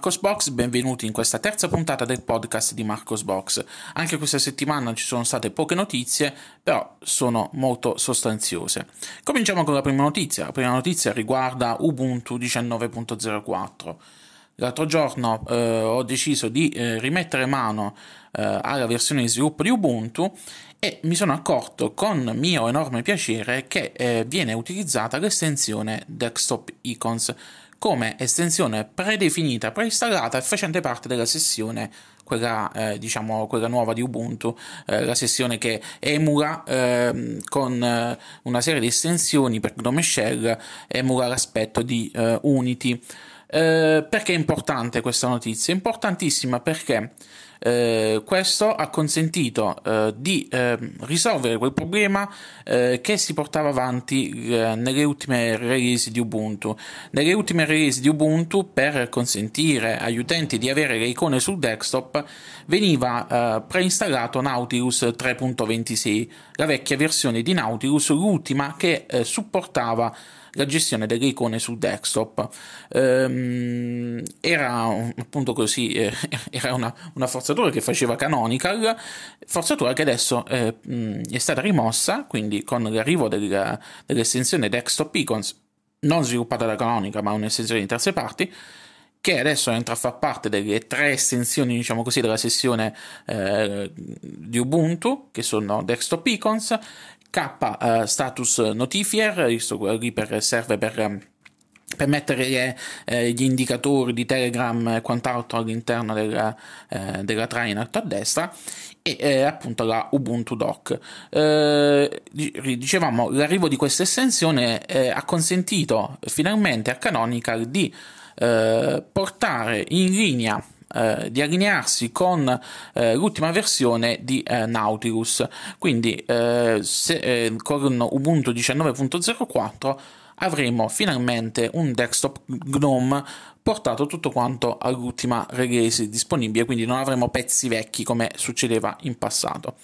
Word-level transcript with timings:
Marcos 0.00 0.18
Box, 0.18 0.48
benvenuti 0.48 1.04
in 1.04 1.12
questa 1.12 1.38
terza 1.38 1.68
puntata 1.68 2.06
del 2.06 2.22
podcast 2.22 2.72
di 2.72 2.84
Marcos 2.84 3.22
Box. 3.22 3.62
Anche 3.92 4.16
questa 4.16 4.38
settimana 4.38 4.94
ci 4.94 5.04
sono 5.04 5.24
state 5.24 5.50
poche 5.50 5.74
notizie, 5.74 6.34
però 6.62 6.96
sono 7.02 7.50
molto 7.52 7.98
sostanziose. 7.98 8.86
Cominciamo 9.22 9.62
con 9.62 9.74
la 9.74 9.82
prima 9.82 10.04
notizia. 10.04 10.46
La 10.46 10.52
prima 10.52 10.70
notizia 10.70 11.12
riguarda 11.12 11.76
Ubuntu 11.80 12.38
19.04. 12.38 13.94
L'altro 14.54 14.86
giorno 14.86 15.44
eh, 15.46 15.82
ho 15.82 16.02
deciso 16.02 16.48
di 16.48 16.70
eh, 16.70 16.98
rimettere 16.98 17.44
mano 17.44 17.94
eh, 18.32 18.42
alla 18.42 18.86
versione 18.86 19.20
di 19.20 19.28
sviluppo 19.28 19.62
di 19.62 19.68
Ubuntu 19.68 20.34
e 20.78 21.00
mi 21.02 21.14
sono 21.14 21.34
accorto 21.34 21.92
con 21.92 22.22
mio 22.36 22.68
enorme 22.68 23.02
piacere 23.02 23.66
che 23.68 23.92
eh, 23.94 24.24
viene 24.26 24.54
utilizzata 24.54 25.18
l'estensione 25.18 26.04
Desktop 26.06 26.72
Icons 26.80 27.34
come 27.80 28.14
estensione 28.18 28.84
predefinita, 28.84 29.72
preinstallata 29.72 30.36
e 30.36 30.42
facente 30.42 30.80
parte 30.80 31.08
della 31.08 31.24
sessione 31.24 31.90
quella, 32.22 32.70
eh, 32.72 32.98
diciamo, 32.98 33.46
quella 33.46 33.68
nuova 33.68 33.94
di 33.94 34.02
Ubuntu, 34.02 34.54
eh, 34.86 35.02
la 35.02 35.14
sessione 35.14 35.56
che 35.56 35.80
emula 35.98 36.62
eh, 36.64 37.38
con 37.48 38.18
una 38.42 38.60
serie 38.60 38.80
di 38.80 38.86
estensioni 38.86 39.60
per 39.60 39.72
Gnome 39.74 40.02
Shell, 40.02 40.58
emula 40.88 41.26
l'aspetto 41.26 41.80
di 41.80 42.12
eh, 42.14 42.38
Unity. 42.42 43.02
Eh, 43.52 44.06
perché 44.08 44.32
è 44.32 44.36
importante 44.36 45.00
questa 45.00 45.26
notizia? 45.26 45.74
Importantissima 45.74 46.60
perché 46.60 47.14
eh, 47.58 48.22
questo 48.24 48.72
ha 48.72 48.88
consentito 48.88 49.76
eh, 49.84 50.14
di 50.16 50.48
eh, 50.50 50.78
risolvere 51.00 51.58
quel 51.58 51.72
problema 51.74 52.32
eh, 52.64 53.00
che 53.02 53.18
si 53.18 53.34
portava 53.34 53.68
avanti 53.68 54.30
eh, 54.30 54.76
nelle 54.76 55.02
ultime 55.02 55.56
release 55.56 56.12
di 56.12 56.20
Ubuntu. 56.20 56.76
Nelle 57.10 57.32
ultime 57.32 57.64
release 57.64 58.00
di 58.00 58.08
Ubuntu, 58.08 58.72
per 58.72 59.08
consentire 59.08 59.98
agli 59.98 60.18
utenti 60.18 60.56
di 60.56 60.70
avere 60.70 60.96
le 60.96 61.06
icone 61.06 61.40
sul 61.40 61.58
desktop, 61.58 62.24
veniva 62.66 63.64
preinstallato 63.66 64.40
Nautilus 64.40 65.02
3.26, 65.02 66.28
la 66.54 66.66
vecchia 66.66 66.96
versione 66.96 67.42
di 67.42 67.52
Nautilus, 67.52 68.10
l'ultima 68.10 68.76
che 68.76 69.06
supportava 69.22 70.14
la 70.52 70.66
gestione 70.66 71.06
delle 71.06 71.26
icone 71.26 71.58
sul 71.58 71.78
desktop. 71.78 72.48
Ehm, 72.90 74.22
era 74.40 74.84
appunto 75.16 75.52
così, 75.52 75.92
eh, 75.92 76.12
era 76.50 76.74
una, 76.74 76.94
una, 77.14 77.26
forzatura 77.26 77.70
che 77.70 77.80
faceva 77.80 78.16
Canonical, 78.16 78.96
forzatura 79.46 79.92
che 79.92 80.02
adesso 80.02 80.44
eh, 80.46 80.76
è 81.30 81.38
stata 81.38 81.60
rimossa, 81.60 82.24
quindi 82.24 82.62
con 82.62 82.82
l'arrivo 82.82 83.28
della, 83.28 83.78
dell'estensione 84.06 84.68
Desktop 84.68 85.14
Icons, 85.14 85.58
non 86.00 86.24
sviluppata 86.24 86.66
da 86.66 86.76
Canonical 86.76 87.22
ma 87.22 87.32
un'estensione 87.32 87.80
di 87.80 87.86
terze 87.86 88.12
parti, 88.12 88.52
che 89.20 89.38
adesso 89.38 89.70
entra 89.70 89.92
a 89.92 89.96
far 89.96 90.18
parte 90.18 90.48
delle 90.48 90.86
tre 90.86 91.12
estensioni, 91.12 91.76
diciamo 91.76 92.02
così, 92.02 92.22
della 92.22 92.38
sessione 92.38 92.96
eh, 93.26 93.90
di 93.94 94.58
Ubuntu, 94.58 95.28
che 95.30 95.42
sono 95.42 95.82
Desktop 95.82 96.26
Icons, 96.26 96.78
K 97.30 97.56
uh, 97.60 98.04
status 98.06 98.58
notifier, 98.58 99.34
questo 99.44 99.78
qui 99.78 100.12
per, 100.12 100.42
serve 100.42 100.78
per, 100.78 100.98
ehm, 100.98 101.20
per 101.96 102.08
mettere 102.08 102.76
eh, 103.04 103.30
gli 103.32 103.42
indicatori 103.42 104.12
di 104.12 104.26
Telegram 104.26 104.88
e 104.88 105.00
quant'altro 105.00 105.58
all'interno 105.58 106.12
della, 106.14 106.56
eh, 106.88 107.22
della 107.24 107.46
alto 107.80 107.98
a 107.98 108.02
destra 108.02 108.52
e 109.02 109.16
eh, 109.18 109.42
appunto 109.42 109.84
la 109.84 110.08
Ubuntu 110.10 110.56
Dock. 110.56 110.98
Eh, 111.30 112.22
dicevamo, 112.32 113.30
l'arrivo 113.30 113.68
di 113.68 113.76
questa 113.76 114.02
estensione 114.02 114.84
eh, 114.86 115.10
ha 115.10 115.24
consentito 115.24 116.18
finalmente 116.22 116.90
a 116.90 116.96
Canonical 116.96 117.66
di 117.66 117.92
eh, 118.36 119.02
portare 119.12 119.84
in 119.88 120.10
linea 120.10 120.62
eh, 120.94 121.28
di 121.30 121.40
allinearsi 121.40 122.10
con 122.12 122.60
eh, 122.94 123.14
l'ultima 123.14 123.50
versione 123.50 124.18
di 124.22 124.42
eh, 124.42 124.66
Nautilus. 124.66 125.46
Quindi 125.78 126.14
eh, 126.14 126.80
se, 126.82 127.14
eh, 127.14 127.56
con 127.56 128.06
Ubuntu 128.10 128.50
19.04 128.50 129.96
avremo 130.42 130.88
finalmente 130.88 131.70
un 131.74 131.92
desktop 131.92 132.40
GNOME 132.46 133.22
portato 133.62 134.06
tutto 134.06 134.30
quanto 134.30 134.78
all'ultima 134.78 135.46
release 135.50 136.08
disponibile, 136.08 136.64
quindi 136.64 136.86
non 136.86 136.98
avremo 136.98 137.28
pezzi 137.28 137.68
vecchi 137.68 138.04
come 138.04 138.30
succedeva 138.36 138.96
in 139.02 139.18
passato. 139.18 139.76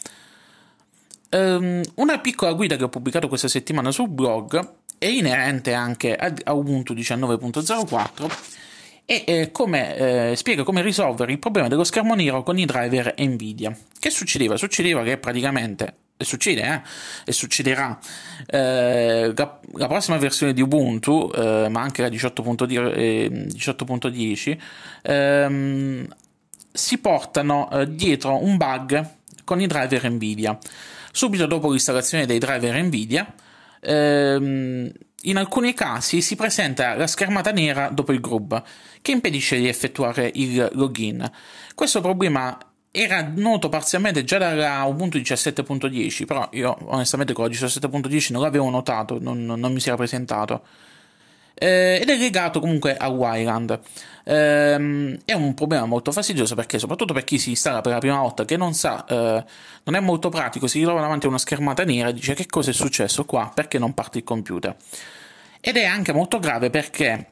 Um, 1.29 1.83
una 1.97 2.19
piccola 2.21 2.53
guida 2.53 2.77
che 2.77 2.85
ho 2.85 2.89
pubblicato 2.89 3.29
questa 3.29 3.49
settimana 3.49 3.91
sul 3.91 4.09
blog 4.09 4.75
è 4.97 5.07
inerente 5.07 5.75
anche 5.75 6.17
a 6.17 6.53
Ubuntu 6.55 6.95
19.04 6.95 8.31
e 9.07 9.25
eh, 9.27 9.51
come, 9.53 9.97
eh, 10.33 10.37
spiega 10.37 10.65
come 10.65 10.83
risolvere 10.83 11.33
il 11.33 11.39
problema 11.39 11.69
dello 11.69 11.85
schermo 11.85 12.15
nero 12.15 12.43
con 12.43 12.59
i 12.59 12.67
driver 12.67 13.15
Nvidia. 13.17 13.75
Che 13.99 14.11
succedeva? 14.11 14.57
Succedeva 14.57 15.03
che 15.05 15.17
praticamente 15.17 15.95
e 16.19 16.25
succede, 16.25 16.63
eh? 16.63 16.81
E 17.27 17.33
succederà. 17.33 17.99
Eh, 18.47 19.33
la, 19.35 19.87
prossima 19.87 20.17
versione 20.17 20.55
di 20.55 20.63
Ubuntu, 20.63 21.31
eh, 21.35 21.69
ma 21.69 21.83
anche 21.83 22.01
la 22.01 22.09
18.10, 22.09 23.49
18.10 23.55 24.59
ehm, 25.03 26.09
si 26.73 26.99
portano 26.99 27.71
eh, 27.71 27.95
dietro 27.95 28.43
un 28.43 28.57
bug 28.57 29.11
con 29.45 29.61
i 29.61 29.67
driver 29.67 30.11
Nvidia. 30.11 30.57
Subito 31.13 31.45
dopo 31.47 31.71
l'installazione 31.71 32.25
dei 32.25 32.39
driver 32.39 32.83
Nvidia, 32.83 33.35
ehm, 33.81 34.91
in 35.27 35.37
alcuni 35.37 35.75
casi 35.75 36.21
si 36.21 36.37
presenta 36.37 36.95
la 36.95 37.07
schermata 37.07 37.51
nera 37.51 37.89
dopo 37.89 38.13
il 38.13 38.21
grub, 38.21 38.63
che 39.01 39.13
impedisce 39.13 39.57
di 39.57 39.69
effettuare 39.69 40.31
il 40.35 40.69
login. 40.73 41.31
Questo 41.75 42.01
problema 42.01 42.59
era 42.91 43.31
noto 43.35 43.69
parzialmente 43.69 44.25
già 44.25 44.39
dalla 44.39 44.83
Ubuntu 44.85 45.19
17.10, 45.19 46.25
però 46.25 46.49
io 46.53 46.77
onestamente 46.87 47.33
con 47.33 47.45
la 47.45 47.51
17.10 47.51 48.33
non 48.33 48.43
l'avevo 48.43 48.71
notato, 48.71 49.19
non, 49.21 49.45
non 49.45 49.73
mi 49.73 49.81
si 49.81 49.89
era 49.89 49.97
presentato. 49.97 50.63
Eh, 51.59 51.99
ed 52.01 52.09
è 52.09 52.17
legato 52.17 52.61
comunque 52.61 52.97
a 52.97 53.09
Wyland. 53.09 53.81
Eh, 54.25 55.19
è 55.25 55.33
un 55.33 55.55
problema 55.55 55.87
molto 55.87 56.13
fastidioso 56.13 56.55
perché, 56.55 56.79
soprattutto 56.79 57.15
per 57.15 57.25
chi 57.25 57.39
si 57.39 57.51
installa 57.51 57.81
per 57.81 57.93
la 57.93 57.99
prima 57.99 58.19
volta, 58.19 58.45
che 58.45 58.57
non 58.57 58.75
sa, 58.75 59.05
eh, 59.07 59.45
non 59.85 59.95
è 59.95 60.01
molto 60.01 60.29
pratico, 60.29 60.67
si 60.67 60.79
ritrova 60.79 61.01
davanti 61.01 61.27
a 61.27 61.29
una 61.29 61.39
schermata 61.39 61.85
nera 61.85 62.09
e 62.09 62.13
dice 62.13 62.35
che 62.35 62.47
cosa 62.47 62.71
è 62.71 62.75
successo 62.75 63.25
qua, 63.25 63.51
perché 63.55 63.79
non 63.79 63.95
parte 63.95 64.19
il 64.19 64.25
computer. 64.25 64.75
Ed 65.69 65.79
è 65.79 65.85
anche 65.85 66.13
molto 66.13 66.39
grave 66.39 66.71
perché 66.71 67.31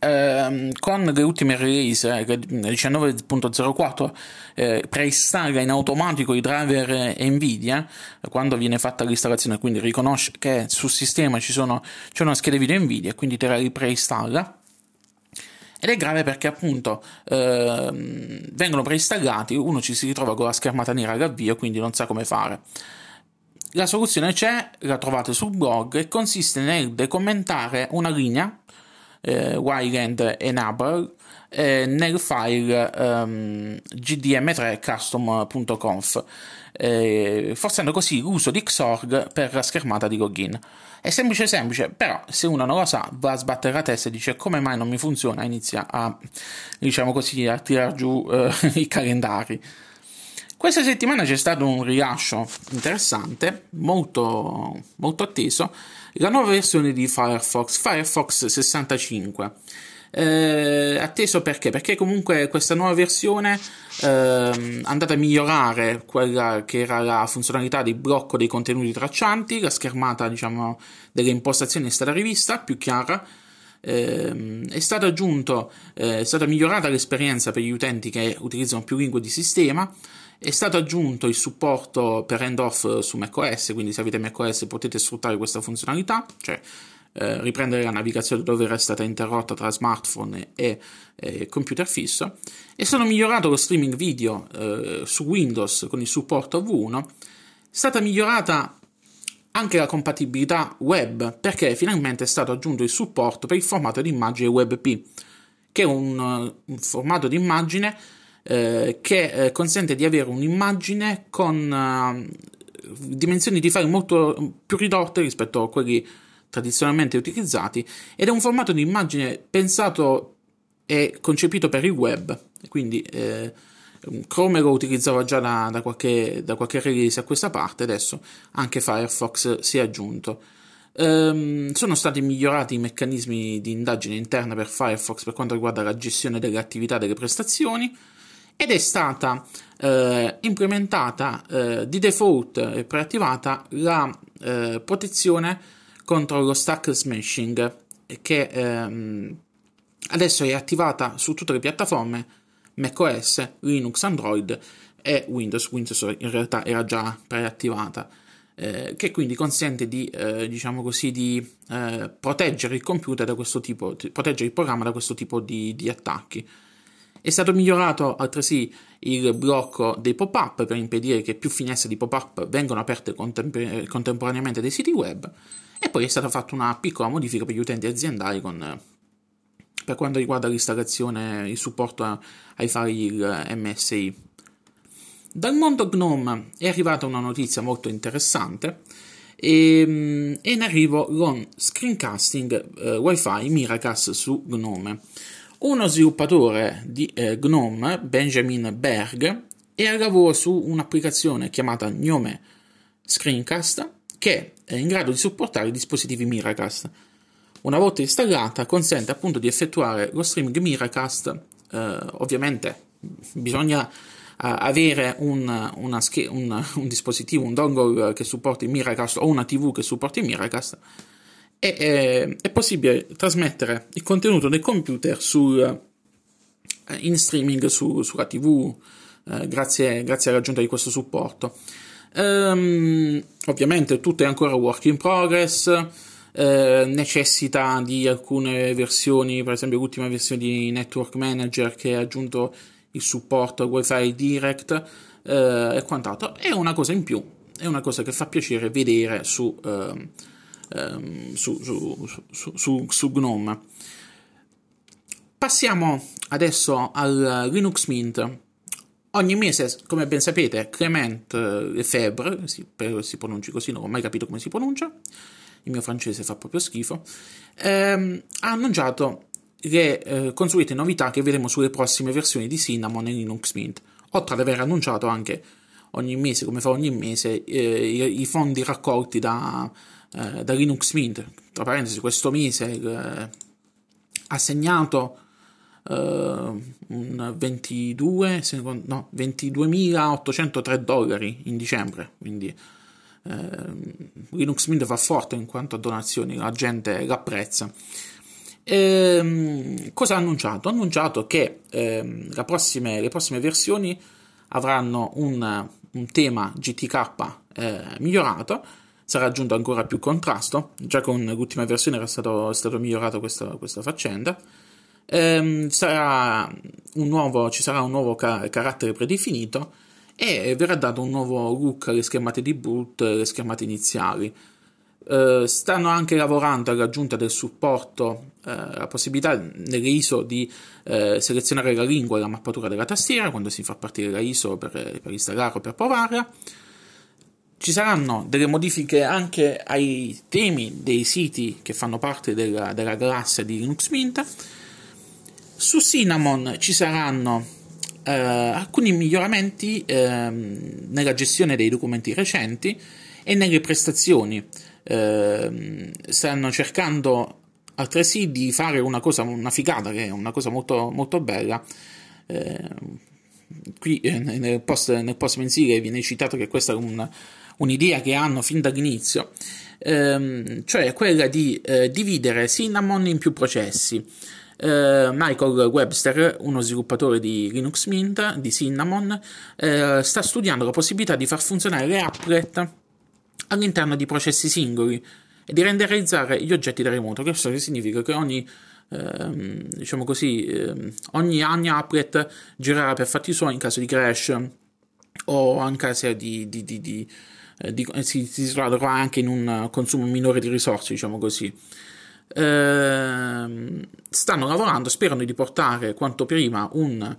Uh, 0.00 0.72
con 0.80 1.04
le 1.04 1.22
ultime 1.22 1.56
release, 1.56 2.10
eh, 2.10 2.24
19.04, 2.24 4.12
eh, 4.54 4.84
preinstalla 4.88 5.60
in 5.60 5.70
automatico 5.70 6.34
i 6.34 6.40
driver 6.40 7.14
Nvidia 7.16 7.86
quando 8.28 8.56
viene 8.56 8.78
fatta 8.78 9.04
l'installazione, 9.04 9.58
quindi 9.58 9.78
riconosce 9.78 10.32
che 10.38 10.64
sul 10.66 10.90
sistema 10.90 11.38
sono, 11.38 11.84
c'è 12.12 12.24
una 12.24 12.34
scheda 12.34 12.56
video 12.56 12.80
Nvidia, 12.80 13.14
quindi 13.14 13.36
te 13.36 13.46
la 13.46 13.56
ripreinstalla. 13.56 14.58
Ed 15.80 15.88
è 15.88 15.96
grave 15.96 16.24
perché 16.24 16.48
appunto 16.48 17.00
eh, 17.24 17.90
vengono 18.52 18.82
preinstallati, 18.82 19.54
uno 19.54 19.80
ci 19.80 19.94
si 19.94 20.06
ritrova 20.06 20.34
con 20.34 20.46
la 20.46 20.52
schermata 20.52 20.92
nera 20.92 21.12
all'avvio, 21.12 21.54
quindi 21.54 21.78
non 21.78 21.92
sa 21.94 22.06
come 22.06 22.24
fare. 22.24 22.60
La 23.76 23.84
soluzione 23.84 24.32
c'è, 24.32 24.70
la 24.80 24.96
trovate 24.96 25.34
sul 25.34 25.54
blog 25.54 25.96
e 25.96 26.08
consiste 26.08 26.60
nel 26.60 26.94
decommentare 26.94 27.88
una 27.90 28.08
linea 28.08 28.58
eh, 29.20 29.54
Wayland 29.54 30.36
Enable 30.38 31.10
eh, 31.50 31.84
nel 31.84 32.18
file 32.18 32.90
um, 32.96 33.78
gdm3 33.94 34.80
custom.conf 34.82 36.24
eh, 36.72 37.52
forzando 37.54 37.92
così 37.92 38.20
l'uso 38.20 38.50
di 38.50 38.62
Xorg 38.62 39.30
per 39.30 39.52
la 39.52 39.60
schermata 39.60 40.08
di 40.08 40.16
login. 40.16 40.58
È 41.02 41.10
semplice 41.10 41.46
semplice, 41.46 41.90
però 41.90 42.22
se 42.30 42.46
uno 42.46 42.64
non 42.64 42.78
lo 42.78 42.84
sa 42.86 43.06
va 43.12 43.32
a 43.32 43.36
sbattere 43.36 43.74
la 43.74 43.82
testa 43.82 44.08
e 44.08 44.12
dice 44.12 44.36
come 44.36 44.58
mai 44.58 44.78
non 44.78 44.88
mi 44.88 44.96
funziona, 44.96 45.44
inizia 45.44 45.86
a 45.90 46.16
diciamo 46.78 47.12
così 47.12 47.46
a 47.46 47.58
tirar 47.58 47.92
giù 47.92 48.26
eh, 48.30 48.50
i 48.80 48.88
calendari. 48.88 49.62
Questa 50.58 50.82
settimana 50.82 51.22
c'è 51.24 51.36
stato 51.36 51.68
un 51.68 51.82
rilascio 51.82 52.48
interessante, 52.70 53.64
molto, 53.70 54.82
molto 54.96 55.22
atteso, 55.22 55.70
la 56.14 56.30
nuova 56.30 56.50
versione 56.50 56.94
di 56.94 57.06
Firefox, 57.06 57.78
Firefox 57.78 58.46
65. 58.46 59.52
Eh, 60.10 60.98
atteso 60.98 61.42
perché? 61.42 61.68
Perché 61.68 61.94
comunque 61.94 62.48
questa 62.48 62.74
nuova 62.74 62.94
versione 62.94 63.60
eh, 64.00 64.50
è 64.50 64.80
andata 64.84 65.12
a 65.12 65.16
migliorare 65.16 66.04
quella 66.06 66.64
che 66.64 66.80
era 66.80 67.00
la 67.00 67.26
funzionalità 67.26 67.82
di 67.82 67.92
blocco 67.92 68.38
dei 68.38 68.46
contenuti 68.46 68.92
traccianti, 68.92 69.60
la 69.60 69.68
schermata 69.68 70.26
diciamo, 70.26 70.80
delle 71.12 71.28
impostazioni 71.28 71.88
è 71.88 71.90
stata 71.90 72.12
rivista, 72.12 72.60
più 72.60 72.78
chiara, 72.78 73.22
eh, 73.80 74.62
è, 74.70 74.80
stato 74.80 75.04
aggiunto, 75.04 75.70
eh, 75.92 76.20
è 76.20 76.24
stata 76.24 76.46
migliorata 76.46 76.88
l'esperienza 76.88 77.50
per 77.50 77.62
gli 77.62 77.70
utenti 77.70 78.08
che 78.08 78.36
utilizzano 78.40 78.84
più 78.84 78.96
lingue 78.96 79.20
di 79.20 79.28
sistema, 79.28 79.92
è 80.38 80.50
stato 80.50 80.76
aggiunto 80.76 81.26
il 81.26 81.34
supporto 81.34 82.24
per 82.26 82.42
handoff 82.42 82.98
su 82.98 83.16
macOS, 83.16 83.70
quindi 83.72 83.92
se 83.92 84.00
avete 84.00 84.18
macOS 84.18 84.66
potete 84.66 84.98
sfruttare 84.98 85.36
questa 85.36 85.60
funzionalità, 85.60 86.26
cioè 86.40 86.60
eh, 87.18 87.40
riprendere 87.40 87.82
la 87.82 87.90
navigazione 87.90 88.42
dove 88.42 88.64
era 88.64 88.76
stata 88.76 89.02
interrotta 89.02 89.54
tra 89.54 89.70
smartphone 89.70 90.48
e 90.54 90.78
eh, 91.14 91.46
computer 91.46 91.86
fisso. 91.86 92.36
È 92.74 92.84
stato 92.84 93.04
migliorato 93.04 93.48
lo 93.48 93.56
streaming 93.56 93.96
video 93.96 94.46
eh, 94.54 95.02
su 95.06 95.24
Windows 95.24 95.86
con 95.88 96.00
il 96.02 96.06
supporto 96.06 96.60
V1. 96.60 97.02
È 97.02 97.08
stata 97.70 98.00
migliorata 98.00 98.78
anche 99.52 99.78
la 99.78 99.86
compatibilità 99.86 100.76
web 100.80 101.38
perché 101.38 101.74
finalmente 101.74 102.24
è 102.24 102.26
stato 102.26 102.52
aggiunto 102.52 102.82
il 102.82 102.90
supporto 102.90 103.46
per 103.46 103.56
il 103.56 103.62
formato 103.62 104.02
di 104.02 104.10
immagine 104.10 104.48
WebP, 104.48 105.02
che 105.72 105.82
è 105.82 105.86
un, 105.86 106.18
un 106.62 106.78
formato 106.78 107.28
di 107.28 107.36
immagine 107.36 107.96
eh, 108.48 108.98
che 109.00 109.46
eh, 109.46 109.52
consente 109.52 109.96
di 109.96 110.04
avere 110.04 110.28
un'immagine 110.30 111.24
con 111.30 111.70
uh, 111.70 112.86
dimensioni 112.98 113.58
di 113.58 113.70
file 113.70 113.86
molto 113.86 114.54
più 114.64 114.76
ridotte 114.76 115.20
rispetto 115.20 115.62
a 115.62 115.68
quelli 115.68 116.06
tradizionalmente 116.48 117.16
utilizzati 117.16 117.84
ed 118.14 118.28
è 118.28 118.30
un 118.30 118.40
formato 118.40 118.70
di 118.72 118.82
immagine 118.82 119.42
pensato 119.50 120.34
e 120.86 121.18
concepito 121.20 121.68
per 121.68 121.84
il 121.84 121.90
web, 121.90 122.38
quindi 122.68 123.02
eh, 123.02 123.52
Chrome 124.28 124.60
lo 124.60 124.70
utilizzava 124.70 125.24
già 125.24 125.40
da, 125.40 125.68
da, 125.72 125.82
qualche, 125.82 126.44
da, 126.44 126.54
qualche, 126.54 126.80
release 126.80 127.18
a 127.18 127.24
questa 127.24 127.50
parte, 127.50 127.82
adesso 127.82 128.20
anche 128.52 128.80
Firefox 128.80 129.58
si 129.58 129.78
è 129.78 129.80
aggiunto. 129.80 130.40
Um, 130.98 131.72
sono 131.72 131.96
stati 131.96 132.22
migliorati 132.22 132.74
i 132.74 132.78
meccanismi 132.78 133.60
di 133.60 133.72
indagine 133.72 134.14
interna 134.14 134.54
per 134.54 134.68
Firefox 134.68 135.24
per 135.24 135.34
quanto 135.34 135.54
riguarda 135.54 135.82
la 135.82 135.96
gestione 135.96 136.38
delle 136.38 136.58
attività 136.58 136.96
e 136.96 136.98
delle 137.00 137.14
prestazioni 137.14 137.94
ed 138.56 138.70
è 138.70 138.78
stata 138.78 139.44
eh, 139.78 140.38
implementata 140.40 141.44
eh, 141.48 141.88
di 141.88 141.98
default 141.98 142.58
e 142.58 142.84
preattivata 142.84 143.64
la 143.70 144.10
eh, 144.40 144.80
protezione 144.84 145.60
contro 146.04 146.40
lo 146.40 146.54
stack 146.54 146.90
smashing 146.90 147.76
che 148.22 148.42
ehm, 148.42 149.36
adesso 150.10 150.44
è 150.44 150.52
attivata 150.52 151.18
su 151.18 151.34
tutte 151.34 151.52
le 151.52 151.58
piattaforme 151.58 152.26
macOS, 152.74 153.48
Linux, 153.60 154.02
Android 154.02 154.58
e 155.02 155.24
Windows. 155.28 155.70
Windows 155.70 156.02
in 156.18 156.30
realtà 156.30 156.64
era 156.64 156.84
già 156.84 157.18
preattivata. 157.26 158.08
Eh, 158.58 158.94
che 158.96 159.10
quindi 159.10 159.34
consente 159.34 159.86
di, 159.86 160.06
eh, 160.06 160.48
diciamo 160.48 160.82
così, 160.82 161.10
di 161.10 161.46
eh, 161.68 162.10
proteggere 162.18 162.74
il 162.74 162.82
computer 162.82 163.26
da 163.26 163.34
questo 163.34 163.60
tipo, 163.60 163.94
proteggere 164.12 164.46
il 164.46 164.52
programma 164.52 164.84
da 164.84 164.92
questo 164.92 165.14
tipo 165.14 165.40
di, 165.40 165.74
di 165.74 165.88
attacchi. 165.90 166.46
È 167.20 167.30
stato 167.30 167.52
migliorato 167.52 168.16
altresì 168.16 168.72
il 169.00 169.34
blocco 169.34 169.96
dei 169.98 170.14
pop-up 170.14 170.64
per 170.64 170.76
impedire 170.76 171.22
che 171.22 171.34
più 171.34 171.50
finestre 171.50 171.88
di 171.88 171.96
pop-up 171.96 172.48
vengano 172.48 172.80
aperte 172.80 173.14
contemp- 173.14 173.86
contemporaneamente 173.86 174.60
dai 174.60 174.70
siti 174.70 174.90
web 174.90 175.30
e 175.78 175.90
poi 175.90 176.04
è 176.04 176.08
stata 176.08 176.28
fatta 176.28 176.54
una 176.54 176.76
piccola 176.76 177.08
modifica 177.08 177.44
per 177.44 177.54
gli 177.54 177.58
utenti 177.58 177.86
aziendali 177.86 178.40
con, 178.40 178.80
per 179.84 179.94
quanto 179.94 180.18
riguarda 180.18 180.48
l'installazione 180.48 181.44
e 181.44 181.50
il 181.50 181.56
supporto 181.58 182.22
ai 182.56 182.68
file 182.68 183.54
MSI. 183.54 184.24
Dal 185.32 185.54
mondo 185.54 185.88
GNOME 185.88 186.50
è 186.56 186.68
arrivata 186.68 187.04
una 187.04 187.20
notizia 187.20 187.60
molto 187.60 187.88
interessante 187.90 188.80
e, 189.36 189.80
ehm, 189.80 190.38
è 190.40 190.50
in 190.50 190.62
arrivo 190.62 191.06
lo 191.10 191.46
screencasting 191.54 192.78
eh, 192.78 192.96
WiFi 192.96 193.48
Miracast 193.50 194.12
su 194.12 194.42
GNOME. 194.46 194.98
Uno 195.58 195.86
sviluppatore 195.86 196.82
di 196.84 197.06
eh, 197.14 197.38
GNOME, 197.38 197.98
Benjamin 198.00 198.74
Berg, 198.78 199.44
è 199.74 199.86
al 199.86 199.98
lavoro 199.98 200.34
su 200.34 200.52
un'applicazione 200.52 201.48
chiamata 201.48 201.90
Gnome 201.90 202.40
Screencast 203.02 203.90
che 204.18 204.52
è 204.64 204.74
in 204.74 204.86
grado 204.86 205.10
di 205.10 205.16
supportare 205.16 205.68
i 205.68 205.72
dispositivi 205.72 206.26
Miracast. 206.26 206.90
Una 207.62 207.78
volta 207.78 208.02
installata 208.02 208.66
consente 208.66 209.12
appunto 209.12 209.38
di 209.38 209.46
effettuare 209.46 210.10
lo 210.12 210.22
streaming 210.22 210.58
Miracast, 210.58 211.40
eh, 211.72 211.98
ovviamente 212.12 212.82
bisogna 213.32 213.88
eh, 213.88 213.92
avere 214.36 215.14
un, 215.20 215.48
una, 215.76 216.00
un, 216.28 216.64
un, 216.74 216.86
dispositivo, 216.88 217.44
un 217.44 217.54
dongle 217.54 218.12
che 218.12 218.24
supporti 218.24 218.66
Miracast 218.66 219.16
o 219.16 219.26
una 219.26 219.46
TV 219.46 219.72
che 219.72 219.82
supporti 219.82 220.20
Miracast 220.20 220.76
e 221.58 221.76
eh, 221.78 222.36
è 222.40 222.50
possibile 222.50 223.06
trasmettere 223.16 223.86
il 223.94 224.02
contenuto 224.02 224.48
del 224.48 224.60
computer 224.60 225.20
sul, 225.20 225.60
eh, 225.60 226.96
in 227.00 227.16
streaming 227.16 227.66
su, 227.66 228.02
sulla 228.02 228.26
TV 228.26 228.74
eh, 229.28 229.48
grazie, 229.48 230.04
grazie, 230.04 230.30
all'aggiunta 230.30 230.60
di 230.60 230.66
questo 230.68 230.90
supporto. 230.90 231.56
Um, 232.14 233.22
ovviamente 233.46 234.00
tutto 234.00 234.22
è 234.22 234.26
ancora 234.26 234.54
work 234.54 234.84
in 234.86 234.96
progress, 234.96 235.66
eh, 236.32 236.84
necessita 236.86 237.82
di 237.84 238.06
alcune 238.06 238.72
versioni, 238.74 239.42
per 239.42 239.54
esempio 239.54 239.78
l'ultima 239.78 240.08
versione 240.08 240.40
di 240.40 240.70
Network 240.70 241.16
Manager 241.16 241.74
che 241.74 241.96
ha 241.96 242.00
aggiunto 242.00 242.54
il 242.92 243.02
supporto 243.02 243.64
Wi-Fi 243.64 244.14
Direct 244.14 244.82
eh, 245.24 245.76
e 245.76 245.82
quant'altro. 245.82 246.36
È 246.36 246.52
una 246.52 246.72
cosa 246.72 246.92
in 246.92 247.02
più, 247.02 247.22
è 247.58 247.66
una 247.66 247.80
cosa 247.80 248.02
che 248.02 248.12
fa 248.12 248.26
piacere 248.26 248.70
vedere 248.70 249.24
su 249.24 249.54
ehm, 250.70 251.34
su, 251.34 251.62
su, 251.62 252.08
su, 252.54 252.86
su, 252.88 253.12
GNOME. 253.12 253.60
Passiamo 255.38 256.04
adesso 256.28 256.90
al 256.92 257.48
Linux 257.52 257.86
Mint. 257.86 258.38
Ogni 259.10 259.34
mese, 259.34 259.78
come 259.86 260.06
ben 260.06 260.20
sapete, 260.20 260.68
Clement 260.68 261.32
Lefebvre, 261.32 262.46
si, 262.48 262.66
si 263.00 263.16
pronuncia 263.16 263.50
così, 263.50 263.72
non 263.72 263.84
ho 263.84 263.86
mai 263.86 264.02
capito 264.02 264.26
come 264.26 264.38
si 264.38 264.50
pronuncia, 264.50 264.92
il 265.62 265.72
mio 265.72 265.80
francese 265.80 266.22
fa 266.22 266.36
proprio 266.36 266.60
schifo, 266.60 267.02
ehm, 267.54 268.22
ha 268.40 268.50
annunciato 268.50 269.24
le 269.60 270.02
eh, 270.02 270.32
consuete 270.32 270.74
novità 270.74 271.10
che 271.10 271.22
vedremo 271.22 271.48
sulle 271.48 271.70
prossime 271.70 272.12
versioni 272.12 272.46
di 272.46 272.58
Cinnamon 272.58 273.06
e 273.06 273.12
Linux 273.12 273.54
Mint, 273.54 273.80
oltre 274.10 274.34
ad 274.34 274.40
aver 274.40 274.60
annunciato 274.60 275.06
anche 275.06 275.42
ogni 275.92 276.16
mese, 276.16 276.44
come 276.44 276.60
fa 276.60 276.70
ogni 276.70 276.90
mese, 276.90 277.42
eh, 277.44 277.88
i, 277.88 278.20
i, 278.20 278.26
fondi 278.26 278.62
raccolti 278.62 279.18
da, 279.18 279.70
eh, 280.12 280.44
da 280.44 280.52
Linux 280.52 280.92
Mint. 280.92 281.24
Tra 281.52 281.64
parentesi, 281.64 282.00
questo 282.00 282.30
mese 282.30 282.70
eh, 282.70 283.28
ha 284.28 284.38
segnato 284.38 285.18
eh, 285.88 285.94
un 286.88 287.34
22, 287.36 288.42
no, 288.84 289.08
22.803 289.14 290.74
dollari 290.76 291.42
in 291.44 291.56
dicembre, 291.56 292.12
quindi 292.18 292.48
eh, 292.48 293.48
Linux 294.30 294.66
Mint 294.66 294.84
va 294.84 294.96
forte 294.96 295.34
in 295.34 295.46
quanto 295.46 295.76
a 295.76 295.78
donazioni, 295.78 296.36
la 296.36 296.50
gente 296.50 297.04
l'apprezza. 297.04 297.72
Ehm, 298.64 299.92
cosa 299.92 300.14
ha 300.14 300.18
annunciato? 300.18 300.68
Ha 300.68 300.72
annunciato 300.72 301.26
che 301.26 301.60
ehm, 301.70 302.44
prossime, 302.44 303.00
le 303.00 303.08
prossime 303.08 303.38
versioni 303.38 303.98
avranno 304.48 305.12
un, 305.14 305.68
un 305.92 306.06
tema 306.06 306.52
GTK 306.56 307.36
eh, 307.54 307.84
migliorato 308.00 308.64
sarà 309.06 309.26
aggiunto 309.26 309.54
ancora 309.54 309.84
più 309.84 310.00
contrasto, 310.00 310.70
già 310.76 311.00
con 311.00 311.24
l'ultima 311.24 311.64
versione 311.64 311.96
era 311.96 312.08
stato, 312.08 312.52
stato 312.52 312.78
migliorato 312.80 313.20
questa, 313.20 313.46
questa 313.56 313.80
faccenda. 313.80 314.36
Ehm, 315.06 315.68
sarà 315.68 316.52
nuovo, 316.94 317.48
ci 317.48 317.62
sarà 317.62 317.80
un 317.82 317.92
nuovo 317.92 318.16
ca- 318.16 318.48
carattere 318.50 318.92
predefinito 318.92 319.72
e 320.16 320.56
verrà 320.58 320.74
dato 320.74 321.02
un 321.02 321.10
nuovo 321.10 321.50
look 321.52 321.86
alle 321.88 322.02
schermate 322.02 322.42
di 322.42 322.52
boot, 322.52 323.02
alle 323.02 323.24
schermate 323.24 323.62
iniziali. 323.62 324.34
Eh, 325.08 325.44
stanno 325.46 325.88
anche 325.88 326.16
lavorando 326.16 326.72
all'aggiunta 326.72 327.14
del 327.14 327.30
supporto, 327.30 328.32
eh, 328.44 328.52
la 328.56 328.88
possibilità 328.88 329.36
nelle 329.36 329.88
ISO 329.88 330.22
di 330.22 330.50
eh, 330.82 331.20
selezionare 331.20 331.76
la 331.76 331.84
lingua 331.84 332.16
e 332.16 332.22
la 332.22 332.26
mappatura 332.26 332.66
della 332.66 332.84
tastiera 332.84 333.30
quando 333.30 333.50
si 333.50 333.62
fa 333.62 333.76
partire 333.76 334.10
la 334.10 334.18
ISO 334.18 334.56
per, 334.56 334.72
per 335.00 335.12
installarla 335.12 335.58
o 335.58 335.60
per 335.60 335.74
provarla 335.74 336.28
ci 337.58 337.72
saranno 337.72 338.26
delle 338.28 338.46
modifiche 338.46 339.02
anche 339.02 339.56
ai 339.56 340.18
temi 340.28 340.80
dei 340.82 341.04
siti 341.04 341.60
che 341.62 341.72
fanno 341.72 341.98
parte 341.98 342.34
della, 342.34 342.72
della 342.72 342.94
galassia 342.96 343.44
di 343.44 343.58
Linux 343.58 343.88
Mint. 343.88 344.24
Su 345.56 345.80
Cinnamon 345.80 346.56
ci 346.58 346.72
saranno 346.72 347.44
eh, 348.02 348.12
alcuni 348.12 348.92
miglioramenti 348.92 349.82
eh, 349.84 350.30
nella 350.30 351.14
gestione 351.14 351.56
dei 351.56 351.68
documenti 351.68 352.12
recenti 352.14 352.78
e 353.22 353.34
nelle 353.34 353.60
prestazioni. 353.60 354.44
Eh, 354.82 355.92
stanno 356.08 356.52
cercando 356.52 357.40
altresì 357.76 358.30
di 358.30 358.52
fare 358.52 358.78
una 358.78 359.00
cosa, 359.00 359.22
una 359.22 359.50
figata, 359.50 359.90
che 359.90 360.06
è 360.06 360.10
una 360.10 360.30
cosa 360.30 360.50
molto, 360.50 360.90
molto 360.90 361.20
bella. 361.20 361.62
Eh, 362.26 362.68
qui 363.78 364.00
eh, 364.00 364.18
nel 364.18 364.60
post, 364.60 364.92
nel 364.92 365.16
post 365.16 365.38
mensile 365.38 365.80
viene 365.80 366.02
citato 366.02 366.36
che 366.36 366.48
questa 366.48 366.72
è 366.72 366.76
un 366.76 367.08
un'idea 367.58 368.00
che 368.00 368.14
hanno 368.14 368.42
fin 368.42 368.60
dall'inizio, 368.60 369.30
ehm, 369.78 370.64
cioè 370.64 370.92
quella 370.92 371.26
di 371.26 371.60
eh, 371.62 371.90
dividere 371.90 372.48
Cinnamon 372.48 373.06
in 373.06 373.18
più 373.18 373.32
processi. 373.32 374.04
Uh, 374.58 375.12
Michael 375.12 375.66
Webster, 375.66 376.38
uno 376.40 376.62
sviluppatore 376.62 377.20
di 377.20 377.50
Linux 377.52 377.88
Mint, 377.88 378.36
di 378.36 378.50
Cinnamon, 378.50 379.10
uh, 379.10 380.00
sta 380.00 380.22
studiando 380.22 380.64
la 380.64 380.70
possibilità 380.70 381.14
di 381.14 381.26
far 381.26 381.42
funzionare 381.42 381.86
le 381.86 382.00
applet 382.00 382.68
all'interno 383.48 383.96
di 383.96 384.06
processi 384.06 384.48
singoli, 384.48 385.04
e 385.44 385.52
di 385.52 385.62
renderizzare 385.62 386.42
gli 386.42 386.52
oggetti 386.52 386.82
da 386.82 386.90
remoto. 386.90 387.22
Questo 387.22 387.56
significa 387.58 388.02
che 388.02 388.12
ogni 388.12 388.48
ehm, 388.88 389.68
diciamo 389.68 390.04
così, 390.04 390.44
ehm, 390.46 390.92
ogni, 391.12 391.42
ogni 391.42 391.68
applet 391.68 392.28
girerà 392.56 392.92
per 392.94 393.06
fatti 393.06 393.32
suoi 393.32 393.52
in 393.52 393.58
caso 393.58 393.80
di 393.80 393.86
crash 393.86 394.36
o 395.26 395.66
in 395.68 395.76
caso 395.76 396.12
di, 396.12 396.48
di, 396.48 396.64
di, 396.64 396.80
di 396.80 397.08
eh, 397.58 398.02
si, 398.02 398.26
si 398.26 398.52
troverà 398.52 398.92
anche 398.92 399.20
in 399.20 399.28
un 399.28 399.68
consumo 399.70 400.04
minore 400.06 400.40
di 400.40 400.48
risorse, 400.48 400.94
diciamo 400.94 401.18
così. 401.18 401.52
Eh, 402.28 403.88
stanno 404.10 404.46
lavorando, 404.46 404.88
sperano 404.88 405.24
di 405.24 405.34
portare 405.34 405.94
quanto 405.94 406.26
prima 406.26 406.68
un, 406.72 407.16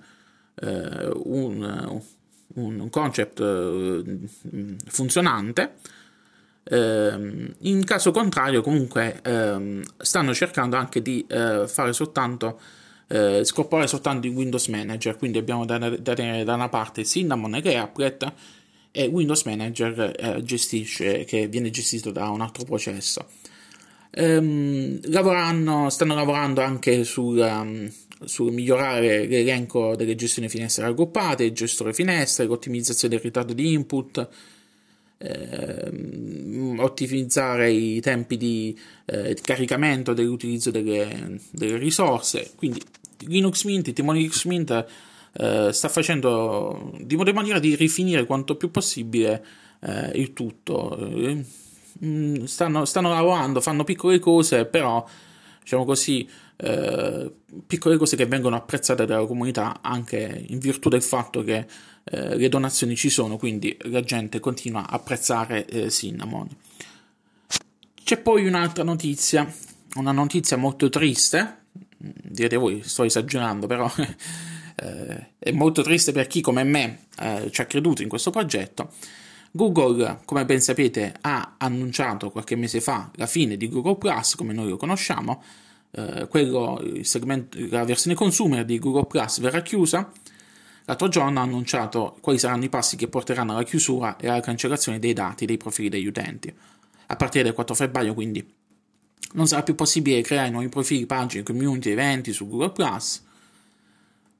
eh, 0.55 1.11
un, 1.23 2.01
un 2.53 2.89
concept 2.89 3.39
eh, 3.39 4.19
funzionante 4.87 5.73
Ehm, 6.69 7.53
in 7.59 7.83
caso 7.85 8.11
contrario, 8.11 8.61
comunque, 8.61 9.19
ehm, 9.23 9.81
stanno 9.97 10.33
cercando 10.33 10.75
anche 10.75 11.01
di 11.01 11.25
eh, 11.27 11.65
fare 11.67 11.93
soltanto 11.93 12.59
eh, 13.07 13.43
scorporare 13.43 13.87
soltanto 13.87 14.27
in 14.27 14.35
Windows 14.35 14.67
Manager. 14.67 15.17
Quindi 15.17 15.37
abbiamo 15.37 15.65
da, 15.65 15.77
da 15.77 16.13
tenere 16.13 16.43
da 16.43 16.53
una 16.53 16.69
parte 16.69 17.05
Cinnamon 17.05 17.59
che 17.61 17.71
è 17.71 17.75
Applet 17.75 18.33
e 18.91 19.05
Windows 19.05 19.43
Manager 19.43 20.13
eh, 20.17 20.43
gestisce, 20.43 21.23
che 21.25 21.47
viene 21.47 21.69
gestito 21.69 22.11
da 22.11 22.29
un 22.29 22.41
altro 22.41 22.63
processo. 22.63 23.25
Ehm, 24.11 24.99
stanno 25.89 26.15
lavorando 26.15 26.61
anche 26.61 27.03
sul, 27.03 27.37
um, 27.37 27.91
sul 28.25 28.51
migliorare 28.51 29.27
l'elenco 29.27 29.95
delle 29.95 30.15
gestioni 30.15 30.49
finestre 30.49 30.85
raggruppate, 30.85 31.43
il 31.43 31.51
gestore 31.51 31.93
finestre, 31.93 32.45
l'ottimizzazione 32.45 33.13
del 33.13 33.23
ritardo 33.23 33.53
di 33.53 33.73
input 33.73 34.27
eh, 35.17 36.75
ottimizzare 36.77 37.71
i 37.71 37.99
tempi 38.01 38.37
di, 38.37 38.77
eh, 39.05 39.33
di 39.33 39.41
caricamento 39.41 40.13
dell'utilizzo 40.13 40.71
delle, 40.71 41.39
delle, 41.51 41.77
risorse. 41.77 42.51
Quindi 42.55 42.81
Linux 43.25 43.63
Mint, 43.63 43.87
il 43.87 43.93
timone 43.93 44.19
Linux 44.19 44.45
Mint 44.45 44.85
eh, 45.33 45.69
sta 45.71 45.89
facendo 45.89 46.93
di 46.99 47.15
maniera 47.33 47.59
di 47.59 47.75
rifinire 47.75 48.25
quanto 48.25 48.55
più 48.55 48.71
possibile 48.71 49.45
eh, 49.81 50.11
il 50.15 50.33
tutto. 50.33 50.97
Eh, 50.97 51.43
mm, 52.05 52.43
stanno, 52.43 52.85
stanno, 52.85 53.09
lavorando, 53.09 53.61
fanno 53.61 53.83
piccole 53.83 54.19
cose, 54.19 54.65
però 54.65 55.05
diciamo 55.67 55.83
così, 55.83 56.25
eh, 56.55 57.29
piccole 57.67 57.97
cose 57.97 58.15
che 58.15 58.25
vengono 58.25 58.55
apprezzate 58.55 59.05
dalla 59.05 59.25
comunità 59.25 59.79
anche 59.81 60.45
in 60.47 60.59
virtù 60.59 60.87
del 60.87 61.03
fatto 61.03 61.43
che 61.43 61.67
eh, 62.05 62.37
le 62.37 62.47
donazioni 62.47 62.95
ci 62.95 63.09
sono, 63.09 63.35
quindi 63.35 63.77
la 63.81 63.99
gente 63.99 64.39
continua 64.39 64.87
a 64.87 64.95
apprezzare 64.95 65.65
eh, 65.65 65.89
Cinnamon. 65.89 66.47
C'è 68.01 68.17
poi 68.17 68.47
un'altra 68.47 68.85
notizia, 68.85 69.53
una 69.95 70.13
notizia 70.13 70.55
molto 70.55 70.87
triste, 70.87 71.65
direte 71.97 72.55
voi 72.55 72.81
sto 72.83 73.03
esagerando, 73.03 73.67
però 73.67 73.91
eh, 74.77 75.31
è 75.37 75.51
molto 75.51 75.81
triste 75.81 76.13
per 76.13 76.27
chi 76.27 76.39
come 76.39 76.63
me 76.63 77.07
eh, 77.19 77.49
ci 77.51 77.59
ha 77.59 77.65
creduto 77.65 78.03
in 78.03 78.07
questo 78.07 78.29
progetto. 78.29 78.93
Google, 79.57 80.21
come 80.23 80.45
ben 80.45 80.61
sapete, 80.61 81.13
ha 81.19 81.55
annunciato 81.57 82.31
qualche 82.31 82.55
mese 82.55 82.79
fa 82.79 83.11
la 83.15 83.27
fine 83.27 83.57
di 83.57 83.67
Google 83.67 83.97
Plus, 83.97 84.35
come 84.35 84.53
noi 84.53 84.69
lo 84.69 84.77
conosciamo. 84.77 85.43
Eh, 85.91 86.27
quello, 86.29 86.81
segmento, 87.01 87.57
la 87.69 87.83
versione 87.83 88.15
consumer 88.15 88.63
di 88.63 88.79
Google 88.79 89.07
Plus 89.07 89.41
verrà 89.41 89.61
chiusa 89.61 90.09
L'altro 90.87 91.09
giorno 91.09 91.39
ha 91.39 91.43
annunciato 91.43 92.17
quali 92.21 92.39
saranno 92.39 92.63
i 92.63 92.69
passi 92.69 92.95
che 92.95 93.09
porteranno 93.09 93.51
alla 93.51 93.63
chiusura 93.63 94.15
e 94.15 94.29
alla 94.29 94.39
cancellazione 94.39 94.99
dei 94.99 95.11
dati 95.11 95.45
dei 95.45 95.57
profili 95.57 95.89
degli 95.89 96.07
utenti. 96.07 96.53
A 97.07 97.15
partire 97.17 97.43
dal 97.43 97.53
4 97.53 97.75
febbraio, 97.75 98.13
quindi, 98.13 98.45
non 99.33 99.47
sarà 99.47 99.63
più 99.63 99.75
possibile 99.75 100.21
creare 100.21 100.49
nuovi 100.49 100.69
profili, 100.69 101.05
pagine, 101.05 101.43
community, 101.43 101.91
eventi 101.91 102.31
su 102.31 102.47
Google 102.47 102.71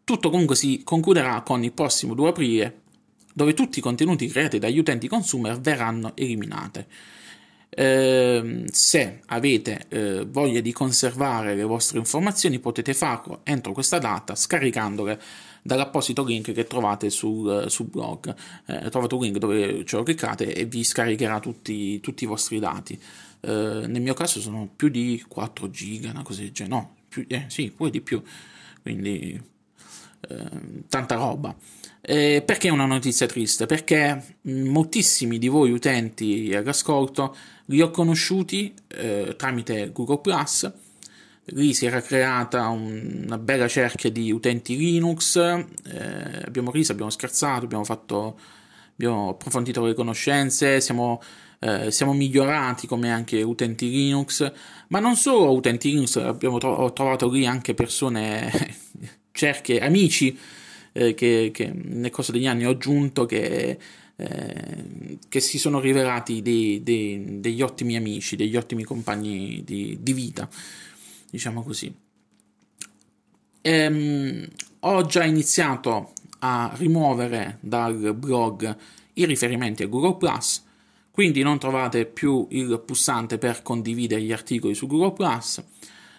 Tutto 0.05 0.29
comunque 0.29 0.55
si 0.55 0.83
concluderà 0.86 1.41
con 1.41 1.65
il 1.65 1.74
prossimo 1.74 2.13
2 2.13 2.29
aprile, 2.29 2.81
dove 3.38 3.53
tutti 3.53 3.77
i 3.77 3.82
contenuti 3.84 4.27
creati 4.29 4.58
dagli 4.58 4.79
utenti 4.79 5.08
consumer 5.08 5.60
verranno 5.60 6.13
eliminati. 6.15 6.84
Eh, 7.70 8.63
se 8.72 9.22
avete 9.27 9.86
eh, 9.89 10.25
voglia 10.25 10.60
di 10.60 10.72
conservare 10.72 11.53
le 11.53 11.62
vostre 11.62 12.00
informazioni 12.00 12.58
potete 12.58 12.96
farlo 12.96 13.41
entro 13.44 13.74
questa 13.74 14.00
data 14.00 14.34
scaricandole 14.34 15.22
dall'apposito 15.62 16.24
link 16.24 16.51
che 16.51 16.65
trovate 16.65 17.12
sul, 17.12 17.70
sul 17.70 17.86
blog. 17.86 18.34
Eh, 18.65 18.89
trovate 18.89 19.13
un 19.13 19.22
link 19.22 19.38
dove 19.38 19.86
ce 19.86 19.98
lo 19.98 20.01
cliccate 20.01 20.56
e 20.56 20.65
vi 20.65 20.84
scaricherà 20.84 21.39
tutti, 21.39 22.00
tutti 22.00 22.24
i 22.24 22.27
vostri 22.27 22.58
dati. 22.58 23.00
Eh, 23.41 23.51
nel 23.86 24.01
mio 24.01 24.15
caso 24.15 24.39
sono 24.39 24.67
più 24.75 24.89
di 24.89 25.24
4 25.27 25.70
giga, 25.70 26.10
una 26.10 26.24
cosa 26.24 26.41
del 26.41 26.51
genere. 26.51 26.75
No, 26.75 26.96
più, 27.08 27.24
eh, 27.27 27.46
sì, 27.50 27.70
pure 27.70 27.91
di 27.91 28.01
più. 28.01 28.20
Quindi 28.82 29.39
eh, 30.29 30.83
tanta 30.88 31.15
roba. 31.15 31.55
Eh, 32.01 32.41
perché 32.45 32.69
è 32.69 32.71
una 32.71 32.86
notizia 32.86 33.25
triste? 33.25 33.65
Perché 33.65 34.38
moltissimi 34.43 35.38
di 35.39 35.47
voi 35.47 35.71
utenti 35.71 36.53
all'ascolto 36.55 37.36
li 37.65 37.81
ho 37.81 37.91
conosciuti 37.91 38.74
eh, 38.88 39.33
tramite 39.36 39.91
Google 39.91 40.19
Plus 40.19 40.71
lì 41.51 41.74
si 41.74 41.86
era 41.86 42.01
creata 42.01 42.67
un, 42.67 43.24
una 43.25 43.38
bella 43.38 43.67
cerchia 43.67 44.09
di 44.09 44.31
utenti 44.31 44.75
Linux, 44.75 45.36
eh, 45.38 46.43
abbiamo 46.45 46.71
riso, 46.71 46.91
abbiamo 46.91 47.09
scherzato, 47.12 47.65
abbiamo, 47.65 47.83
fatto, 47.83 48.39
abbiamo 48.93 49.29
approfondito 49.29 49.86
le 49.86 49.93
conoscenze, 49.93 50.81
siamo, 50.81 51.21
eh, 51.59 51.91
siamo, 51.91 52.13
migliorati 52.13 52.88
come 52.88 53.12
anche 53.12 53.41
utenti 53.43 53.89
Linux, 53.89 54.51
ma 54.89 55.00
non 55.00 55.15
solo 55.15 55.53
utenti 55.53 55.91
Linux, 55.91 56.17
abbiamo 56.17 56.57
tro- 56.57 56.75
ho 56.75 56.91
trovato 56.91 57.29
lì 57.29 57.45
anche 57.45 57.74
persone, 57.74 58.51
cerchie, 59.38 59.79
amici 59.79 60.38
eh, 60.91 61.13
che, 61.13 61.51
che, 61.53 61.72
nel 61.72 62.10
corso 62.10 62.32
degli 62.32 62.48
anni 62.48 62.65
ho 62.65 62.72
aggiunto 62.72 63.25
che, 63.25 63.77
eh, 64.15 65.17
che 65.29 65.39
si 65.39 65.60
sono 65.60 65.79
rivelati 65.79 66.41
dei, 66.41 66.82
dei, 66.84 67.39
degli 67.39 67.62
ottimi 67.62 67.96
amici, 67.96 68.36
degli 68.36 68.58
ottimi 68.58 68.84
compagni 68.84 69.63
di, 69.63 69.98
di 70.01 70.13
vita 70.13 70.50
diciamo 71.29 71.63
così. 71.63 71.94
Ehm, 73.62 74.48
ho 74.79 75.06
già 75.06 75.24
iniziato 75.24 76.13
a 76.39 76.72
rimuovere 76.75 77.58
dal 77.62 78.15
blog 78.15 78.75
i 79.13 79.25
riferimenti 79.25 79.84
a 79.84 79.88
Google 79.88 80.17
Plus, 80.17 80.63
quindi 81.12 81.41
non 81.41 81.60
trovate 81.60 82.06
più 82.06 82.48
il 82.51 82.82
pulsante 82.86 83.38
per 83.38 83.62
condividere 83.62 84.22
gli 84.22 84.32
articoli 84.32 84.75
su 84.75 84.88
Google 84.88 85.13
Plus, 85.13 85.63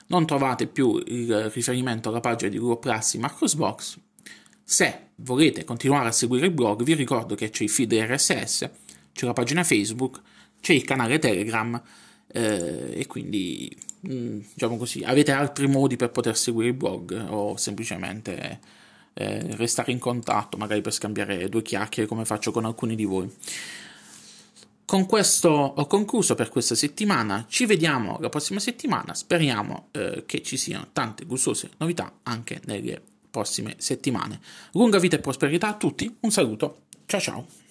non 0.08 0.26
trovate 0.26 0.66
più 0.66 1.02
il 1.06 1.50
riferimento 1.50 2.08
alla 2.08 2.20
pagina 2.20 2.50
di 2.50 2.58
Google 2.58 2.78
Plus 2.78 3.14
in 3.14 3.20
Marcosbox. 3.22 3.98
Se 4.62 5.08
volete 5.16 5.64
continuare 5.64 6.08
a 6.08 6.12
seguire 6.12 6.46
il 6.46 6.52
blog, 6.52 6.82
vi 6.82 6.94
ricordo 6.94 7.34
che 7.34 7.50
c'è 7.50 7.64
il 7.64 7.70
feed 7.70 7.92
RSS, 7.92 8.70
c'è 9.12 9.26
la 9.26 9.32
pagina 9.32 9.64
Facebook, 9.64 10.20
c'è 10.60 10.72
il 10.72 10.84
canale 10.84 11.18
Telegram 11.18 11.80
eh, 12.26 12.92
e 12.92 13.06
quindi 13.06 13.74
mm, 14.06 14.40
diciamo 14.54 14.76
così 14.76 15.02
avete 15.04 15.32
altri 15.32 15.66
modi 15.66 15.96
per 15.96 16.10
poter 16.10 16.36
seguire 16.36 16.68
il 16.68 16.74
blog 16.74 17.26
o 17.28 17.56
semplicemente 17.56 18.60
eh, 19.14 19.56
restare 19.56 19.92
in 19.92 19.98
contatto 19.98 20.56
magari 20.56 20.80
per 20.80 20.92
scambiare 20.92 21.48
due 21.48 21.62
chiacchiere 21.62 22.08
come 22.08 22.24
faccio 22.24 22.50
con 22.50 22.64
alcuni 22.64 22.94
di 22.94 23.04
voi 23.04 23.30
con 24.88 25.04
questo 25.04 25.50
ho 25.50 25.86
concluso 25.86 26.34
per 26.34 26.48
questa 26.48 26.74
settimana. 26.74 27.44
Ci 27.46 27.66
vediamo 27.66 28.16
la 28.20 28.30
prossima 28.30 28.58
settimana. 28.58 29.12
Speriamo 29.12 29.88
eh, 29.90 30.22
che 30.24 30.40
ci 30.40 30.56
siano 30.56 30.86
tante 30.94 31.26
gustose 31.26 31.68
novità 31.76 32.20
anche 32.22 32.62
nelle 32.64 32.98
prossime 33.30 33.74
settimane. 33.76 34.40
Lunga 34.72 34.98
vita 34.98 35.16
e 35.16 35.20
prosperità 35.20 35.68
a 35.68 35.76
tutti. 35.76 36.16
Un 36.20 36.30
saluto. 36.30 36.84
Ciao 37.04 37.20
ciao 37.20 37.67